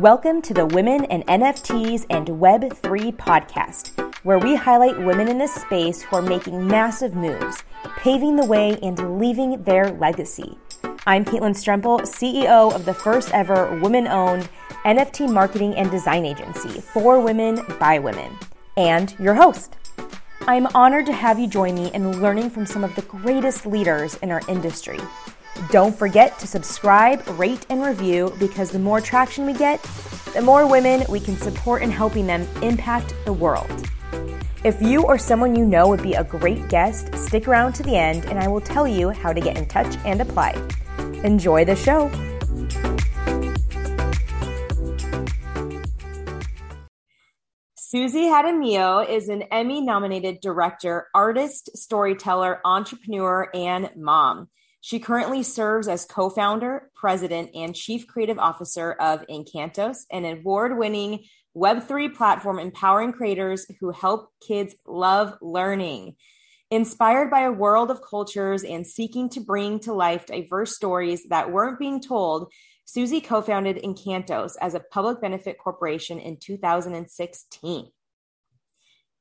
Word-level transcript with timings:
Welcome 0.00 0.40
to 0.42 0.54
the 0.54 0.64
Women 0.64 1.04
in 1.04 1.24
NFTs 1.24 2.06
and 2.08 2.26
Web3 2.26 3.14
podcast, 3.18 4.14
where 4.24 4.38
we 4.38 4.54
highlight 4.54 4.98
women 4.98 5.28
in 5.28 5.36
this 5.36 5.54
space 5.54 6.00
who 6.00 6.16
are 6.16 6.22
making 6.22 6.66
massive 6.66 7.14
moves, 7.14 7.62
paving 7.98 8.36
the 8.36 8.46
way, 8.46 8.78
and 8.82 9.20
leaving 9.20 9.62
their 9.64 9.90
legacy. 9.90 10.56
I'm 11.06 11.22
Caitlin 11.22 11.52
Strempel, 11.52 12.00
CEO 12.00 12.74
of 12.74 12.86
the 12.86 12.94
first 12.94 13.34
ever 13.34 13.78
women 13.80 14.08
owned 14.08 14.48
NFT 14.86 15.30
marketing 15.30 15.74
and 15.74 15.90
design 15.90 16.24
agency 16.24 16.80
for 16.80 17.20
women 17.20 17.60
by 17.78 17.98
women, 17.98 18.38
and 18.78 19.14
your 19.20 19.34
host. 19.34 19.76
I'm 20.46 20.66
honored 20.68 21.04
to 21.06 21.12
have 21.12 21.38
you 21.38 21.46
join 21.46 21.74
me 21.74 21.92
in 21.92 22.22
learning 22.22 22.48
from 22.48 22.64
some 22.64 22.84
of 22.84 22.94
the 22.96 23.02
greatest 23.02 23.66
leaders 23.66 24.14
in 24.22 24.30
our 24.30 24.40
industry. 24.48 24.98
Don't 25.68 25.96
forget 25.96 26.38
to 26.38 26.46
subscribe, 26.46 27.26
rate, 27.38 27.66
and 27.68 27.84
review 27.84 28.34
because 28.38 28.70
the 28.70 28.78
more 28.78 29.00
traction 29.00 29.44
we 29.44 29.52
get, 29.52 29.82
the 30.32 30.40
more 30.40 30.66
women 30.66 31.04
we 31.08 31.20
can 31.20 31.36
support 31.36 31.82
in 31.82 31.90
helping 31.90 32.26
them 32.26 32.48
impact 32.62 33.14
the 33.26 33.32
world. 33.32 33.70
If 34.64 34.80
you 34.80 35.02
or 35.02 35.18
someone 35.18 35.54
you 35.54 35.66
know 35.66 35.88
would 35.88 36.02
be 36.02 36.14
a 36.14 36.24
great 36.24 36.68
guest, 36.68 37.14
stick 37.14 37.46
around 37.46 37.74
to 37.74 37.82
the 37.82 37.96
end 37.96 38.24
and 38.26 38.38
I 38.38 38.48
will 38.48 38.60
tell 38.60 38.88
you 38.88 39.10
how 39.10 39.32
to 39.32 39.40
get 39.40 39.58
in 39.58 39.66
touch 39.66 39.96
and 40.04 40.20
apply. 40.20 40.52
Enjoy 41.24 41.64
the 41.64 41.76
show. 41.76 42.10
Susie 47.74 48.28
Jaramillo 48.28 49.08
is 49.08 49.28
an 49.28 49.42
Emmy 49.50 49.80
nominated 49.80 50.40
director, 50.40 51.08
artist, 51.14 51.76
storyteller, 51.76 52.60
entrepreneur, 52.64 53.50
and 53.52 53.90
mom. 53.96 54.48
She 54.80 54.98
currently 54.98 55.42
serves 55.42 55.88
as 55.88 56.06
co 56.06 56.30
founder, 56.30 56.90
president, 56.94 57.50
and 57.54 57.74
chief 57.74 58.06
creative 58.06 58.38
officer 58.38 58.92
of 58.92 59.26
Encantos, 59.28 60.06
an 60.10 60.24
award 60.24 60.78
winning 60.78 61.24
Web3 61.56 62.14
platform 62.14 62.58
empowering 62.58 63.12
creators 63.12 63.66
who 63.80 63.90
help 63.90 64.30
kids 64.46 64.74
love 64.86 65.36
learning. 65.42 66.16
Inspired 66.70 67.30
by 67.30 67.40
a 67.40 67.52
world 67.52 67.90
of 67.90 68.00
cultures 68.00 68.62
and 68.62 68.86
seeking 68.86 69.28
to 69.30 69.40
bring 69.40 69.80
to 69.80 69.92
life 69.92 70.26
diverse 70.26 70.76
stories 70.76 71.24
that 71.28 71.50
weren't 71.50 71.78
being 71.78 72.00
told, 72.00 72.52
Susie 72.84 73.20
co 73.20 73.42
founded 73.42 73.76
Encantos 73.82 74.52
as 74.60 74.74
a 74.74 74.80
public 74.80 75.20
benefit 75.20 75.58
corporation 75.58 76.18
in 76.18 76.38
2016. 76.38 77.90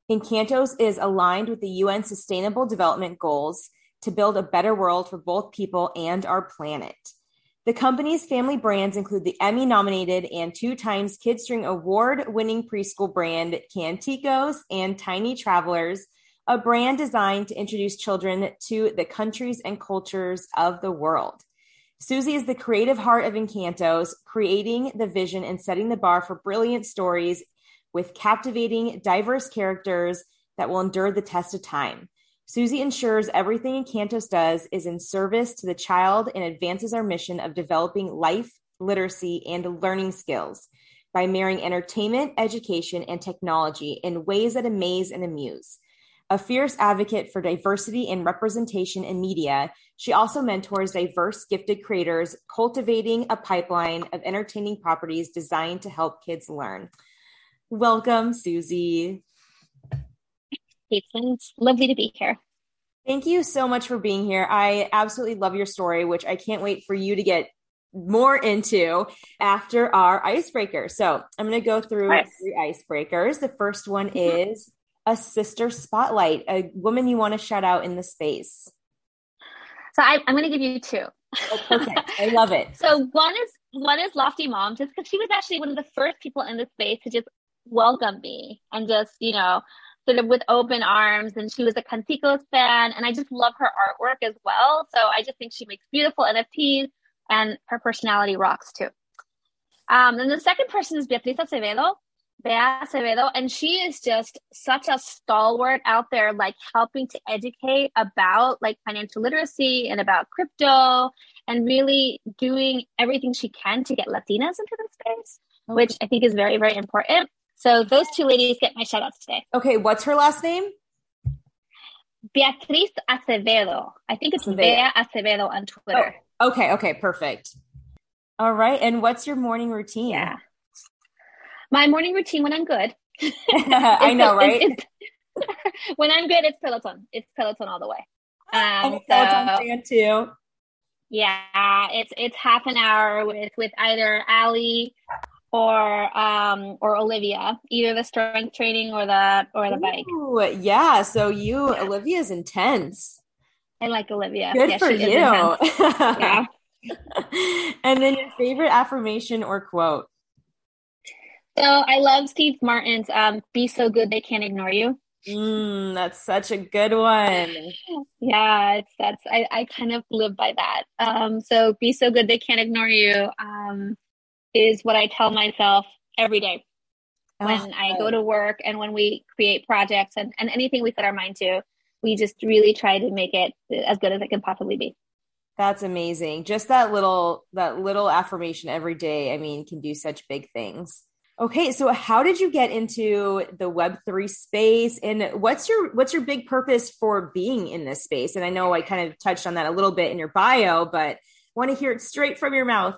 Encantos 0.09 0.71
is 0.79 0.97
aligned 0.97 1.49
with 1.49 1.59
the 1.59 1.69
UN 1.69 2.03
Sustainable 2.03 2.65
Development 2.65 3.19
Goals 3.19 3.69
to 4.01 4.11
build 4.11 4.37
a 4.37 4.43
better 4.43 4.73
world 4.73 5.09
for 5.09 5.17
both 5.17 5.51
people 5.51 5.91
and 5.95 6.25
our 6.25 6.41
planet. 6.41 6.95
The 7.65 7.73
company's 7.73 8.25
family 8.25 8.57
brands 8.57 8.97
include 8.97 9.25
the 9.25 9.39
Emmy 9.39 9.65
nominated 9.65 10.25
and 10.25 10.55
two 10.55 10.75
times 10.75 11.17
Kidscreen 11.17 11.65
award 11.65 12.25
winning 12.27 12.67
preschool 12.67 13.13
brand 13.13 13.59
Canticos 13.75 14.55
and 14.71 14.97
Tiny 14.97 15.35
Travelers, 15.35 16.07
a 16.47 16.57
brand 16.57 16.97
designed 16.97 17.49
to 17.49 17.55
introduce 17.55 17.97
children 17.97 18.49
to 18.67 18.91
the 18.97 19.05
countries 19.05 19.61
and 19.63 19.79
cultures 19.79 20.47
of 20.57 20.81
the 20.81 20.91
world. 20.91 21.43
Susie 21.99 22.33
is 22.33 22.45
the 22.45 22.55
creative 22.55 22.97
heart 22.97 23.25
of 23.25 23.33
Encantos, 23.33 24.13
creating 24.25 24.93
the 24.95 25.05
vision 25.05 25.43
and 25.43 25.61
setting 25.61 25.89
the 25.89 25.97
bar 25.97 26.21
for 26.21 26.41
brilliant 26.43 26.85
stories 26.85 27.43
with 27.93 28.13
captivating, 28.13 29.01
diverse 29.03 29.49
characters 29.49 30.23
that 30.57 30.69
will 30.69 30.79
endure 30.79 31.11
the 31.11 31.21
test 31.21 31.53
of 31.53 31.61
time. 31.61 32.07
Susie 32.49 32.81
ensures 32.81 33.29
everything 33.31 33.85
Encantos 33.85 34.27
does 34.27 34.67
is 34.71 34.87
in 34.87 34.99
service 34.99 35.53
to 35.53 35.67
the 35.67 35.75
child 35.75 36.31
and 36.33 36.43
advances 36.43 36.93
our 36.93 37.03
mission 37.03 37.39
of 37.39 37.53
developing 37.53 38.07
life, 38.07 38.51
literacy, 38.79 39.45
and 39.45 39.83
learning 39.83 40.11
skills 40.11 40.67
by 41.13 41.27
marrying 41.27 41.61
entertainment, 41.61 42.33
education, 42.39 43.03
and 43.03 43.21
technology 43.21 43.99
in 44.03 44.25
ways 44.25 44.55
that 44.55 44.65
amaze 44.65 45.11
and 45.11 45.23
amuse. 45.23 45.77
A 46.31 46.39
fierce 46.39 46.75
advocate 46.79 47.31
for 47.31 47.39
diversity 47.39 48.09
and 48.09 48.25
representation 48.25 49.03
in 49.03 49.21
media, 49.21 49.71
she 49.97 50.11
also 50.11 50.41
mentors 50.41 50.93
diverse, 50.93 51.45
gifted 51.45 51.83
creators, 51.83 52.35
cultivating 52.51 53.27
a 53.29 53.37
pipeline 53.37 54.05
of 54.11 54.23
entertaining 54.25 54.81
properties 54.81 55.29
designed 55.29 55.83
to 55.83 55.89
help 55.91 56.25
kids 56.25 56.49
learn. 56.49 56.89
Welcome, 57.69 58.33
Susie. 58.33 59.21
Caitlin. 60.91 61.35
It's 61.35 61.53
lovely 61.57 61.87
to 61.87 61.95
be 61.95 62.11
here. 62.15 62.37
Thank 63.07 63.25
you 63.25 63.43
so 63.43 63.67
much 63.67 63.87
for 63.87 63.97
being 63.97 64.25
here. 64.25 64.45
I 64.49 64.89
absolutely 64.91 65.35
love 65.35 65.55
your 65.55 65.65
story, 65.65 66.05
which 66.05 66.25
I 66.25 66.35
can't 66.35 66.61
wait 66.61 66.83
for 66.85 66.93
you 66.93 67.15
to 67.15 67.23
get 67.23 67.49
more 67.93 68.37
into 68.37 69.07
after 69.39 69.93
our 69.93 70.23
icebreaker. 70.23 70.89
So 70.89 71.23
I'm 71.37 71.47
going 71.47 71.59
to 71.59 71.65
go 71.65 71.81
through 71.81 72.09
nice. 72.09 72.29
three 72.39 72.55
icebreakers. 72.55 73.39
The 73.39 73.49
first 73.49 73.87
one 73.87 74.09
mm-hmm. 74.09 74.51
is 74.51 74.71
a 75.05 75.15
sister 75.17 75.69
spotlight, 75.69 76.43
a 76.47 76.69
woman 76.73 77.07
you 77.07 77.17
want 77.17 77.33
to 77.33 77.39
shout 77.39 77.63
out 77.63 77.83
in 77.83 77.95
the 77.95 78.03
space. 78.03 78.69
So 79.95 80.03
I, 80.03 80.19
am 80.27 80.35
going 80.35 80.43
to 80.43 80.49
give 80.49 80.61
you 80.61 80.79
two. 80.79 81.05
Oh, 81.51 81.59
perfect. 81.67 82.11
I 82.19 82.27
love 82.27 82.51
it. 82.51 82.67
So 82.75 83.07
one 83.11 83.33
is 83.33 83.51
one 83.71 83.99
is 83.99 84.15
Lofty 84.15 84.47
Mom, 84.47 84.75
just 84.75 84.91
because 84.95 85.07
she 85.07 85.17
was 85.17 85.29
actually 85.31 85.59
one 85.59 85.69
of 85.69 85.75
the 85.75 85.85
first 85.95 86.19
people 86.21 86.41
in 86.43 86.57
the 86.57 86.67
space 86.73 86.99
to 87.03 87.09
just 87.09 87.27
welcome 87.65 88.19
me 88.21 88.61
and 88.71 88.87
just 88.87 89.11
you 89.19 89.31
know 89.31 89.61
sort 90.05 90.19
of 90.19 90.25
with 90.25 90.41
open 90.47 90.83
arms 90.83 91.33
and 91.35 91.51
she 91.51 91.63
was 91.63 91.75
a 91.77 91.81
Canticos 91.81 92.41
fan 92.51 92.93
and 92.93 93.05
I 93.05 93.11
just 93.11 93.31
love 93.31 93.53
her 93.57 93.67
artwork 93.67 94.27
as 94.27 94.35
well. 94.43 94.87
So 94.93 94.99
I 94.99 95.21
just 95.23 95.37
think 95.37 95.53
she 95.53 95.65
makes 95.65 95.85
beautiful 95.91 96.25
NFTs 96.25 96.89
and 97.29 97.57
her 97.67 97.79
personality 97.79 98.35
rocks 98.35 98.71
too. 98.71 98.89
Um, 99.89 100.19
and 100.19 100.29
the 100.29 100.39
second 100.39 100.67
person 100.67 100.97
is 100.97 101.07
Beatriz 101.07 101.37
Acevedo, 101.37 101.95
Bea 102.43 102.51
Acevedo, 102.51 103.29
and 103.33 103.51
she 103.51 103.81
is 103.81 103.99
just 103.99 104.39
such 104.53 104.87
a 104.87 104.97
stalwart 104.99 105.81
out 105.85 106.05
there, 106.11 106.31
like 106.31 106.55
helping 106.73 107.07
to 107.07 107.19
educate 107.27 107.91
about 107.95 108.61
like 108.61 108.77
financial 108.85 109.21
literacy 109.21 109.89
and 109.89 109.99
about 109.99 110.29
crypto 110.29 111.09
and 111.47 111.65
really 111.65 112.21
doing 112.37 112.83
everything 112.97 113.33
she 113.33 113.49
can 113.49 113.83
to 113.83 113.95
get 113.95 114.07
Latinas 114.07 114.59
into 114.59 114.77
the 114.77 114.87
space, 114.91 115.39
which 115.67 115.97
I 116.01 116.07
think 116.07 116.23
is 116.23 116.33
very, 116.33 116.57
very 116.57 116.75
important. 116.75 117.29
So 117.59 117.83
those 117.83 118.07
two 118.15 118.23
ladies 118.23 118.55
get 118.61 118.71
my 118.73 118.83
shout 118.83 119.03
out 119.03 119.11
today. 119.19 119.45
Okay, 119.53 119.75
what's 119.75 120.05
her 120.05 120.15
last 120.15 120.41
name? 120.43 120.63
Beatriz 122.33 122.89
Acevedo. 123.09 123.91
I 124.07 124.15
think 124.15 124.33
it's 124.33 124.45
Acevedo. 124.45 124.55
Bea 124.55 124.87
Acevedo 124.95 125.49
on 125.49 125.65
Twitter. 125.65 126.15
Oh, 126.39 126.47
okay, 126.51 126.71
okay, 126.73 126.93
perfect. 126.93 127.57
All 128.39 128.53
right. 128.53 128.79
And 128.81 129.01
what's 129.01 129.27
your 129.27 129.35
morning 129.35 129.71
routine? 129.71 130.11
Yeah. 130.11 130.37
My 131.69 131.87
morning 131.87 132.13
routine 132.13 132.43
when 132.43 132.53
I'm 132.53 132.63
good. 132.63 132.95
I 133.51 134.13
know, 134.13 134.37
right? 134.37 134.61
It's, 134.61 134.85
it's, 135.35 135.47
when 135.97 136.11
I'm 136.11 136.29
good, 136.29 136.45
it's 136.45 136.57
Peloton. 136.63 137.07
It's 137.11 137.27
Peloton 137.35 137.67
all 137.67 137.79
the 137.79 137.89
way. 137.89 137.97
Um, 138.51 138.61
I'm 138.63 138.93
a 138.93 138.99
Peloton 139.01 139.47
so, 139.47 139.63
fan 139.63 139.83
too. 139.85 140.31
Yeah, 141.11 141.87
it's 141.91 142.11
it's 142.17 142.35
half 142.35 142.65
an 142.65 142.77
hour 142.77 143.23
with 143.23 143.51
with 143.57 143.71
either 143.77 144.23
Ali 144.27 144.95
or 145.51 146.17
um 146.17 146.77
or 146.81 146.97
Olivia, 146.97 147.59
either 147.69 147.93
the 147.93 148.03
strength 148.03 148.55
training 148.55 148.93
or 148.93 149.05
the 149.05 149.47
or 149.53 149.69
the 149.69 149.77
Ooh, 149.77 150.39
bike. 150.39 150.57
Yeah, 150.61 151.01
so 151.01 151.29
you 151.29 151.75
Olivia's 151.75 152.31
intense. 152.31 153.21
I 153.81 153.87
like 153.87 154.11
Olivia. 154.11 154.51
Good 154.53 154.69
yeah, 154.71 154.77
for 154.77 154.91
you. 154.91 155.07
yeah. 155.09 156.45
and 157.83 158.01
then 158.01 158.15
your 158.15 158.31
favorite 158.37 158.71
affirmation 158.71 159.43
or 159.43 159.61
quote? 159.61 160.07
So 161.57 161.63
I 161.63 161.97
love 161.99 162.29
Steve 162.29 162.55
Martin's 162.61 163.09
um, 163.09 163.41
"Be 163.53 163.67
so 163.67 163.89
good 163.89 164.09
they 164.09 164.21
can't 164.21 164.43
ignore 164.43 164.71
you." 164.71 164.99
Mm, 165.27 165.93
that's 165.93 166.23
such 166.23 166.51
a 166.51 166.57
good 166.57 166.93
one. 166.93 167.73
Yeah, 168.21 168.75
it's 168.75 168.93
that's 168.97 169.23
I, 169.29 169.45
I 169.51 169.65
kind 169.65 169.91
of 169.91 170.03
live 170.09 170.35
by 170.35 170.53
that. 170.55 170.83
Um, 170.99 171.41
so 171.41 171.75
be 171.79 171.91
so 171.91 172.11
good 172.11 172.27
they 172.27 172.37
can't 172.37 172.61
ignore 172.61 172.87
you. 172.87 173.29
Um, 173.39 173.97
is 174.53 174.81
what 174.83 174.95
I 174.95 175.07
tell 175.07 175.31
myself 175.31 175.85
every 176.17 176.39
day 176.39 176.65
when 177.39 177.61
oh, 177.61 177.71
I 177.73 177.97
go 177.97 178.11
to 178.11 178.21
work 178.21 178.59
and 178.63 178.77
when 178.77 178.93
we 178.93 179.25
create 179.35 179.65
projects 179.65 180.15
and, 180.17 180.33
and 180.37 180.49
anything 180.49 180.83
we 180.83 180.91
set 180.91 181.05
our 181.05 181.13
mind 181.13 181.37
to, 181.37 181.61
we 182.03 182.15
just 182.15 182.35
really 182.43 182.73
try 182.73 182.99
to 182.99 183.11
make 183.11 183.33
it 183.33 183.53
as 183.71 183.97
good 183.97 184.11
as 184.11 184.21
it 184.21 184.29
can 184.29 184.41
possibly 184.41 184.77
be. 184.77 184.95
That's 185.57 185.83
amazing. 185.83 186.45
Just 186.45 186.69
that 186.69 186.93
little 186.93 187.45
that 187.53 187.79
little 187.79 188.09
affirmation 188.09 188.69
every 188.69 188.95
day, 188.95 189.33
I 189.33 189.37
mean, 189.37 189.65
can 189.65 189.81
do 189.81 189.93
such 189.93 190.27
big 190.27 190.49
things. 190.51 191.03
Okay, 191.39 191.71
so 191.71 191.91
how 191.93 192.23
did 192.23 192.39
you 192.39 192.51
get 192.51 192.71
into 192.71 193.45
the 193.57 193.71
web3 193.71 194.29
space 194.29 194.99
and 195.01 195.41
what's 195.41 195.69
your 195.69 195.93
what's 195.93 196.11
your 196.11 196.21
big 196.21 196.47
purpose 196.47 196.89
for 196.89 197.31
being 197.33 197.67
in 197.67 197.85
this 197.85 198.03
space? 198.03 198.35
And 198.35 198.43
I 198.43 198.49
know 198.49 198.73
I 198.73 198.81
kind 198.81 199.09
of 199.09 199.17
touched 199.19 199.47
on 199.47 199.53
that 199.53 199.65
a 199.65 199.71
little 199.71 199.91
bit 199.91 200.11
in 200.11 200.19
your 200.19 200.29
bio, 200.29 200.85
but 200.85 201.15
I 201.15 201.17
want 201.55 201.71
to 201.71 201.77
hear 201.77 201.91
it 201.91 202.01
straight 202.01 202.39
from 202.39 202.53
your 202.53 202.65
mouth. 202.65 202.95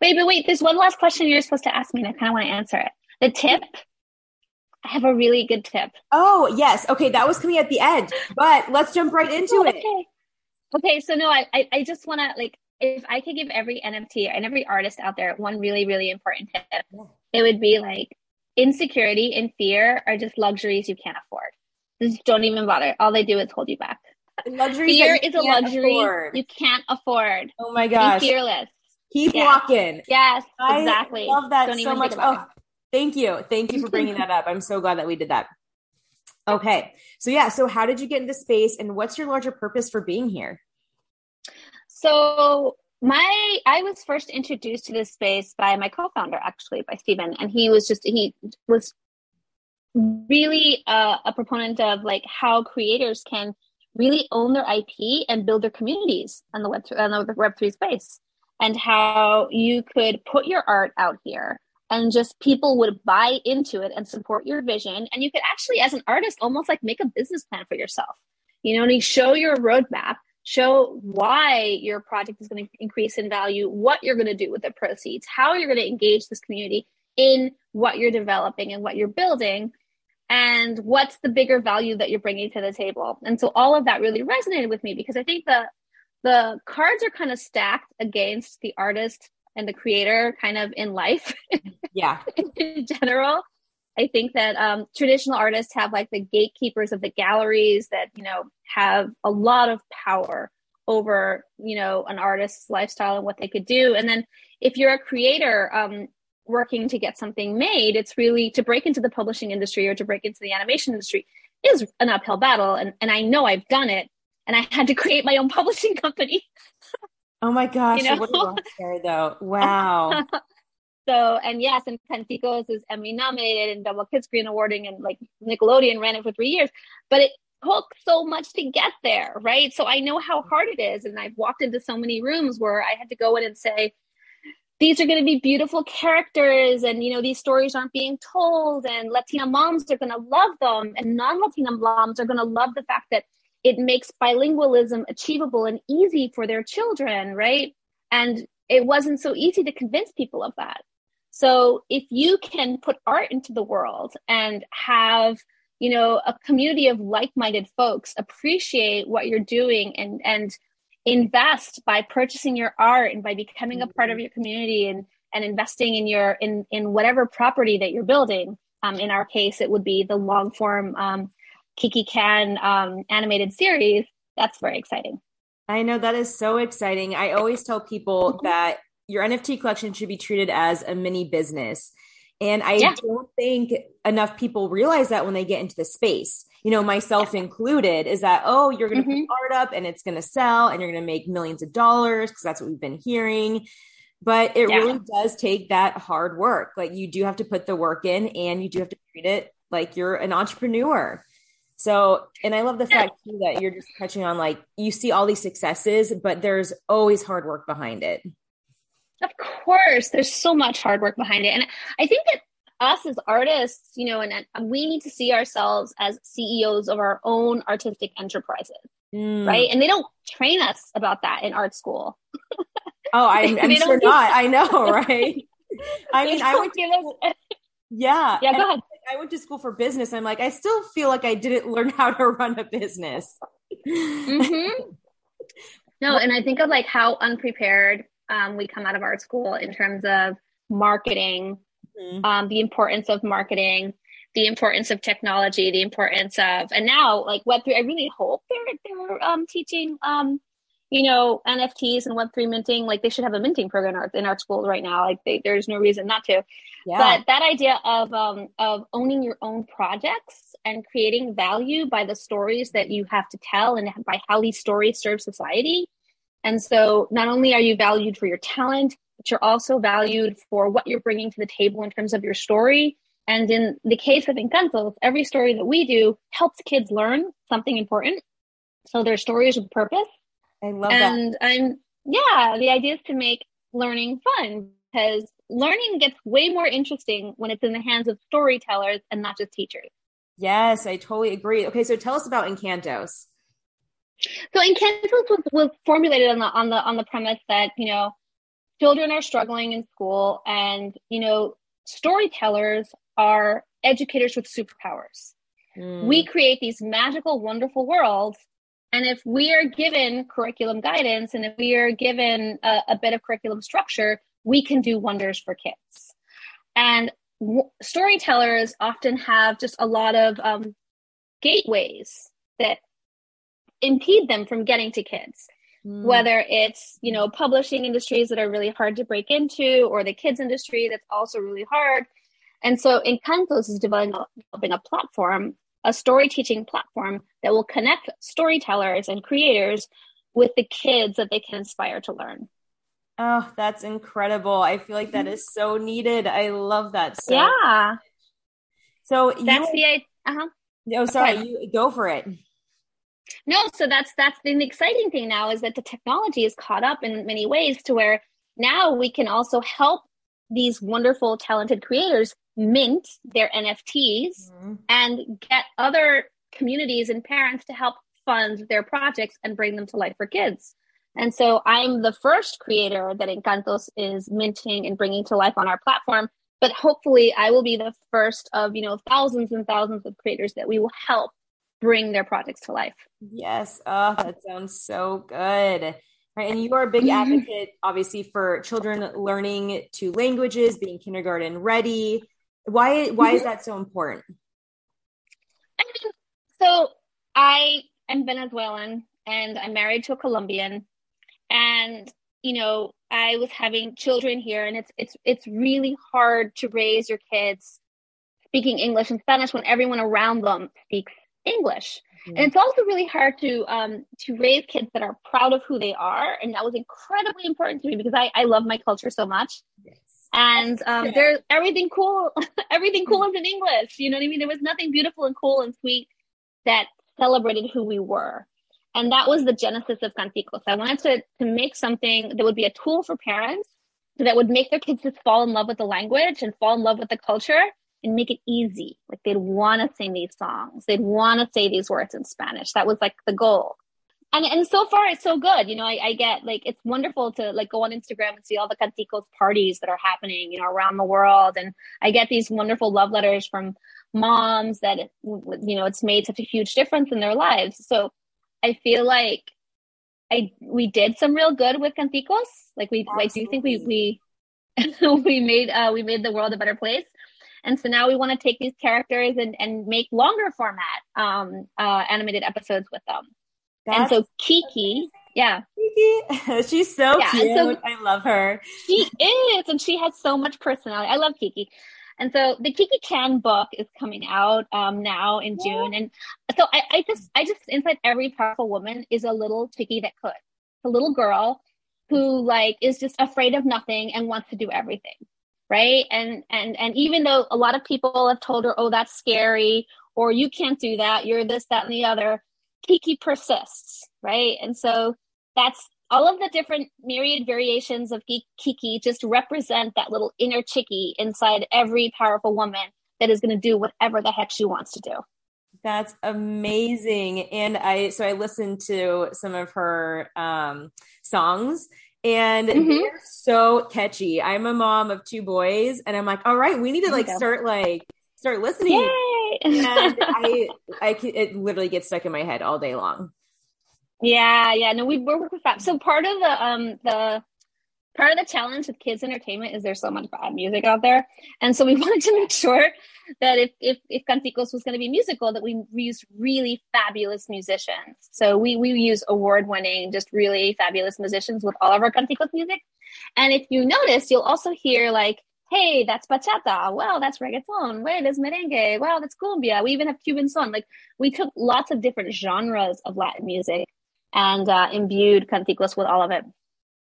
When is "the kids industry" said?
330.02-330.88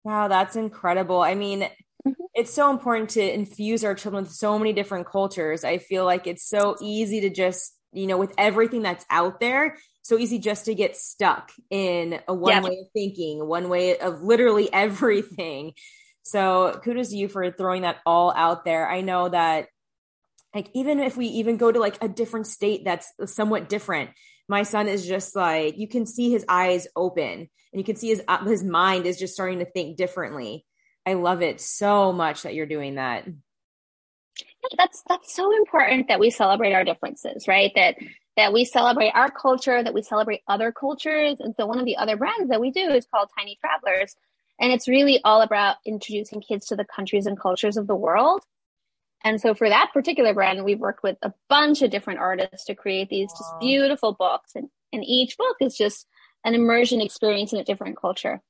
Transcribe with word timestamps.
Wow, 0.05 0.29
that's 0.29 0.57
incredible. 0.57 1.21
I 1.21 1.35
mean, 1.35 1.63
mm-hmm. 1.63 2.13
it's 2.35 2.53
so 2.53 2.71
important 2.71 3.11
to 3.11 3.35
infuse 3.35 3.85
our 3.85 3.95
children 3.95 4.25
with 4.25 4.33
so 4.33 4.59
many 4.59 4.73
different 4.73 5.07
cultures. 5.07 5.65
I 5.65 5.79
feel 5.79 6.05
like 6.05 6.27
it's 6.27 6.49
so 6.49 6.77
easy 6.81 7.21
to 7.23 7.31
just, 7.31 7.77
you 7.93 8.07
know, 8.07 8.19
with 8.19 8.33
everything 8.37 8.83
that's 8.83 9.07
out 9.11 9.39
there, 9.39 9.77
so 10.03 10.19
easy 10.19 10.39
just 10.39 10.65
to 10.65 10.75
get 10.75 10.97
stuck 10.97 11.53
in 11.71 12.19
a 12.27 12.35
one 12.35 12.53
yeah. 12.53 12.63
way 12.63 12.79
of 12.81 12.87
thinking, 12.93 13.47
one 13.47 13.69
way 13.69 13.99
of 13.99 14.23
literally 14.23 14.69
everything. 14.73 15.73
So 16.23 16.81
kudos 16.85 17.11
to 17.11 17.17
you 17.17 17.29
for 17.29 17.51
throwing 17.51 17.83
that 17.83 17.99
all 18.07 18.33
out 18.35 18.65
there. 18.65 18.89
I 18.89 19.01
know 19.01 19.29
that 19.29 19.69
like 20.55 20.71
even 20.75 21.01
if 21.01 21.17
we 21.17 21.27
even 21.27 21.57
go 21.57 21.73
to 21.73 21.81
like 21.81 22.03
a 22.03 22.09
different 22.09 22.47
state 22.47 22.83
that's 22.85 23.13
somewhat 23.27 23.69
different, 23.69 24.11
my 24.49 24.63
son 24.63 24.89
is 24.89 25.07
just 25.07 25.35
like 25.35 25.79
you 25.79 25.89
can 25.89 26.07
see 26.07 26.31
his 26.31 26.45
eyes 26.49 26.87
open 26.95 27.49
and 27.73 27.81
you 27.81 27.85
can 27.85 27.97
see 27.97 28.09
his 28.09 28.23
uh, 28.29 28.45
his 28.45 28.63
mind 28.63 29.07
is 29.07 29.19
just 29.19 29.35
starting 29.35 29.61
to 29.61 29.65
think 29.65 29.97
differently. 29.97 30.67
I 31.07 31.15
love 31.15 31.43
it 31.43 31.61
so 31.61 32.13
much 32.13 32.43
that 32.43 32.55
you're 32.55 32.67
doing 32.67 32.97
that. 32.97 33.27
That's 34.77 35.03
that's 35.09 35.35
so 35.35 35.57
important 35.57 36.09
that 36.09 36.21
we 36.21 36.31
celebrate 36.31 36.75
our 36.75 36.85
differences, 36.85 37.49
right? 37.49 37.73
That 37.75 37.97
that 38.37 38.53
we 38.53 38.65
celebrate 38.65 39.11
our 39.11 39.31
culture, 39.31 39.83
that 39.83 39.95
we 39.95 40.03
celebrate 40.03 40.43
other 40.49 40.73
cultures. 40.73 41.37
And 41.41 41.55
so 41.57 41.67
one 41.67 41.79
of 41.79 41.85
the 41.85 41.97
other 41.97 42.17
brands 42.17 42.49
that 42.49 42.61
we 42.61 42.71
do 42.71 42.91
is 42.91 43.07
called 43.07 43.29
Tiny 43.37 43.59
Travelers. 43.61 44.15
And 44.63 44.73
it's 44.73 44.87
really 44.87 45.21
all 45.25 45.43
about 45.43 45.77
introducing 45.85 46.41
kids 46.41 46.67
to 46.67 46.77
the 46.77 46.85
countries 46.85 47.27
and 47.27 47.39
cultures 47.39 47.77
of 47.77 47.89
the 47.89 47.97
world. 47.97 48.45
And 49.25 49.41
so 49.41 49.55
for 49.55 49.69
that 49.69 49.91
particular 49.93 50.35
brand, 50.35 50.65
we've 50.65 50.79
worked 50.79 51.03
with 51.03 51.17
a 51.23 51.35
bunch 51.49 51.83
of 51.83 51.91
different 51.91 52.21
artists 52.21 52.67
to 52.67 52.77
create 52.77 53.09
these 53.09 53.29
wow. 53.31 53.37
just 53.39 53.61
beautiful 53.61 54.13
books. 54.13 54.53
And, 54.55 54.69
and 54.93 55.05
each 55.05 55.37
book 55.37 55.57
is 55.61 55.77
just 55.77 56.07
an 56.45 56.55
immersion 56.55 57.01
experience 57.01 57.53
in 57.53 57.59
a 57.59 57.65
different 57.65 58.01
culture. 58.01 58.41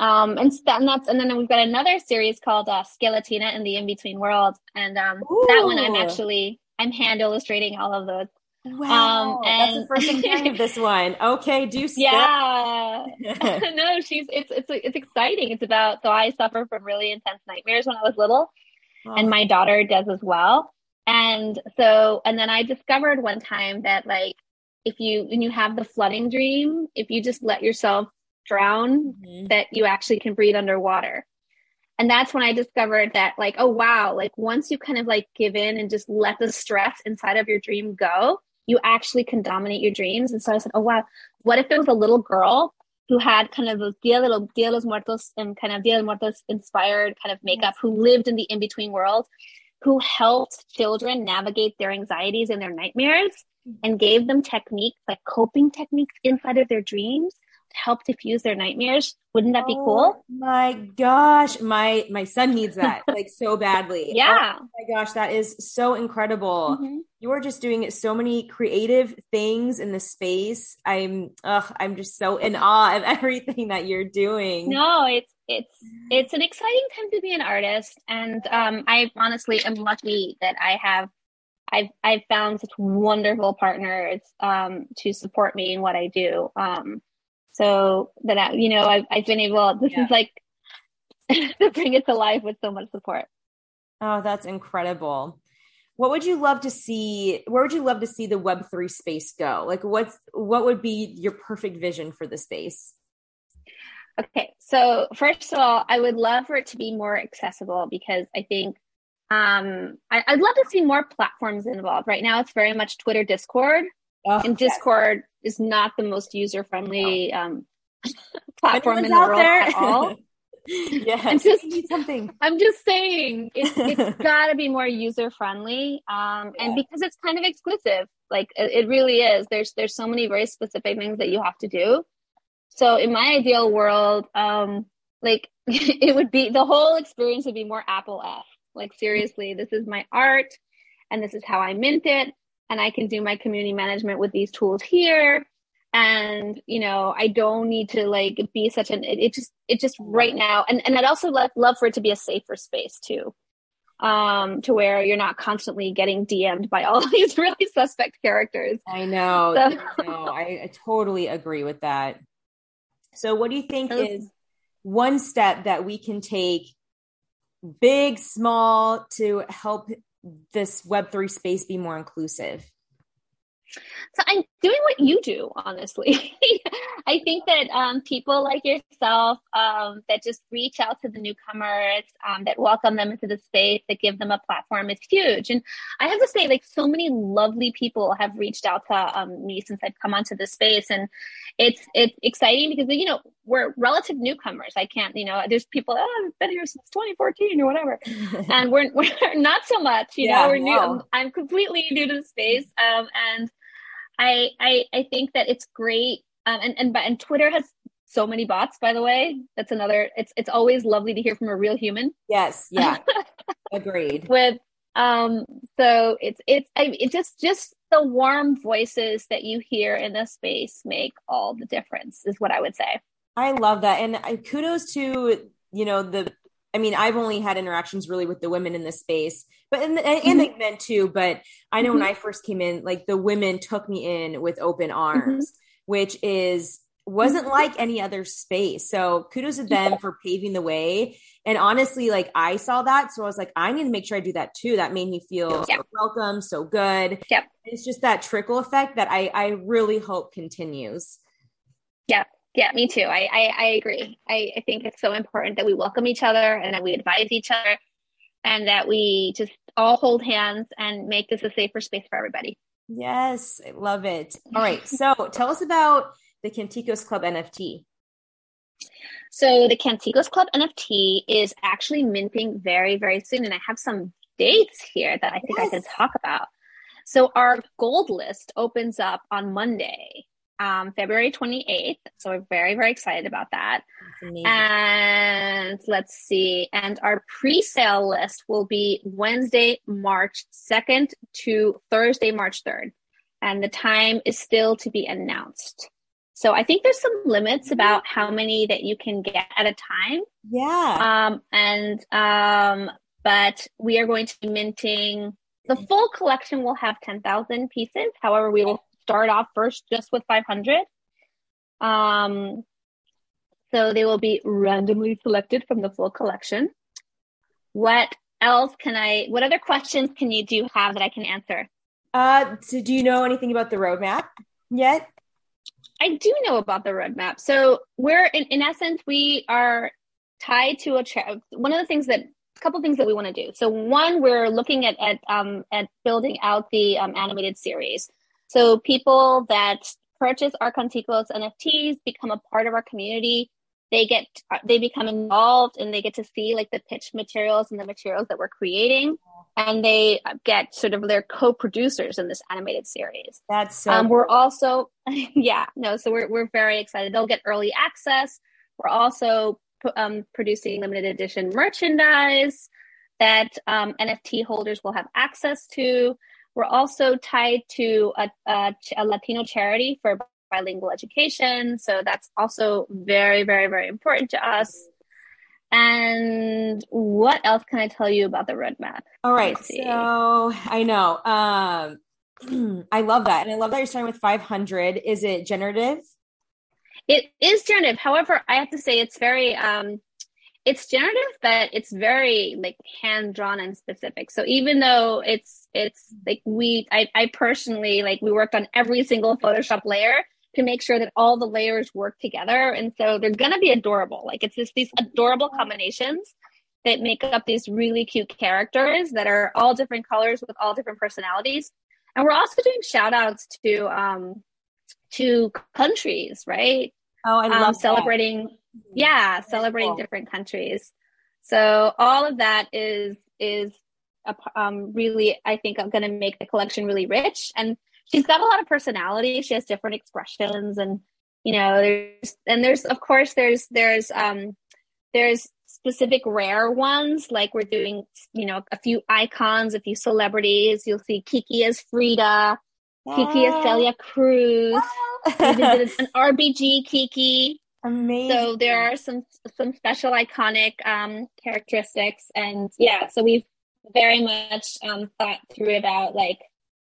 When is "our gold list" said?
277.34-278.52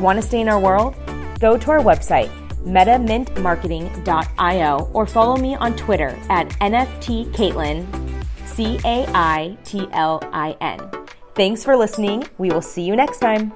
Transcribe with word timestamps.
Want 0.00 0.20
to 0.20 0.26
stay 0.26 0.40
in 0.40 0.48
our 0.48 0.58
world? 0.58 0.96
Go 1.38 1.58
to 1.58 1.70
our 1.70 1.80
website, 1.80 2.30
metamintmarketing.io, 2.64 4.90
or 4.92 5.06
follow 5.06 5.36
me 5.36 5.54
on 5.56 5.76
Twitter 5.76 6.18
at 6.30 6.48
NFTCaitlin, 6.60 7.86
C 8.46 8.78
A 8.84 9.06
I 9.14 9.56
T 9.64 9.86
L 9.92 10.20
I 10.32 10.56
N. 10.60 11.03
Thanks 11.34 11.64
for 11.64 11.76
listening. 11.76 12.28
We 12.38 12.50
will 12.50 12.62
see 12.62 12.82
you 12.82 12.94
next 12.94 13.18
time. 13.18 13.52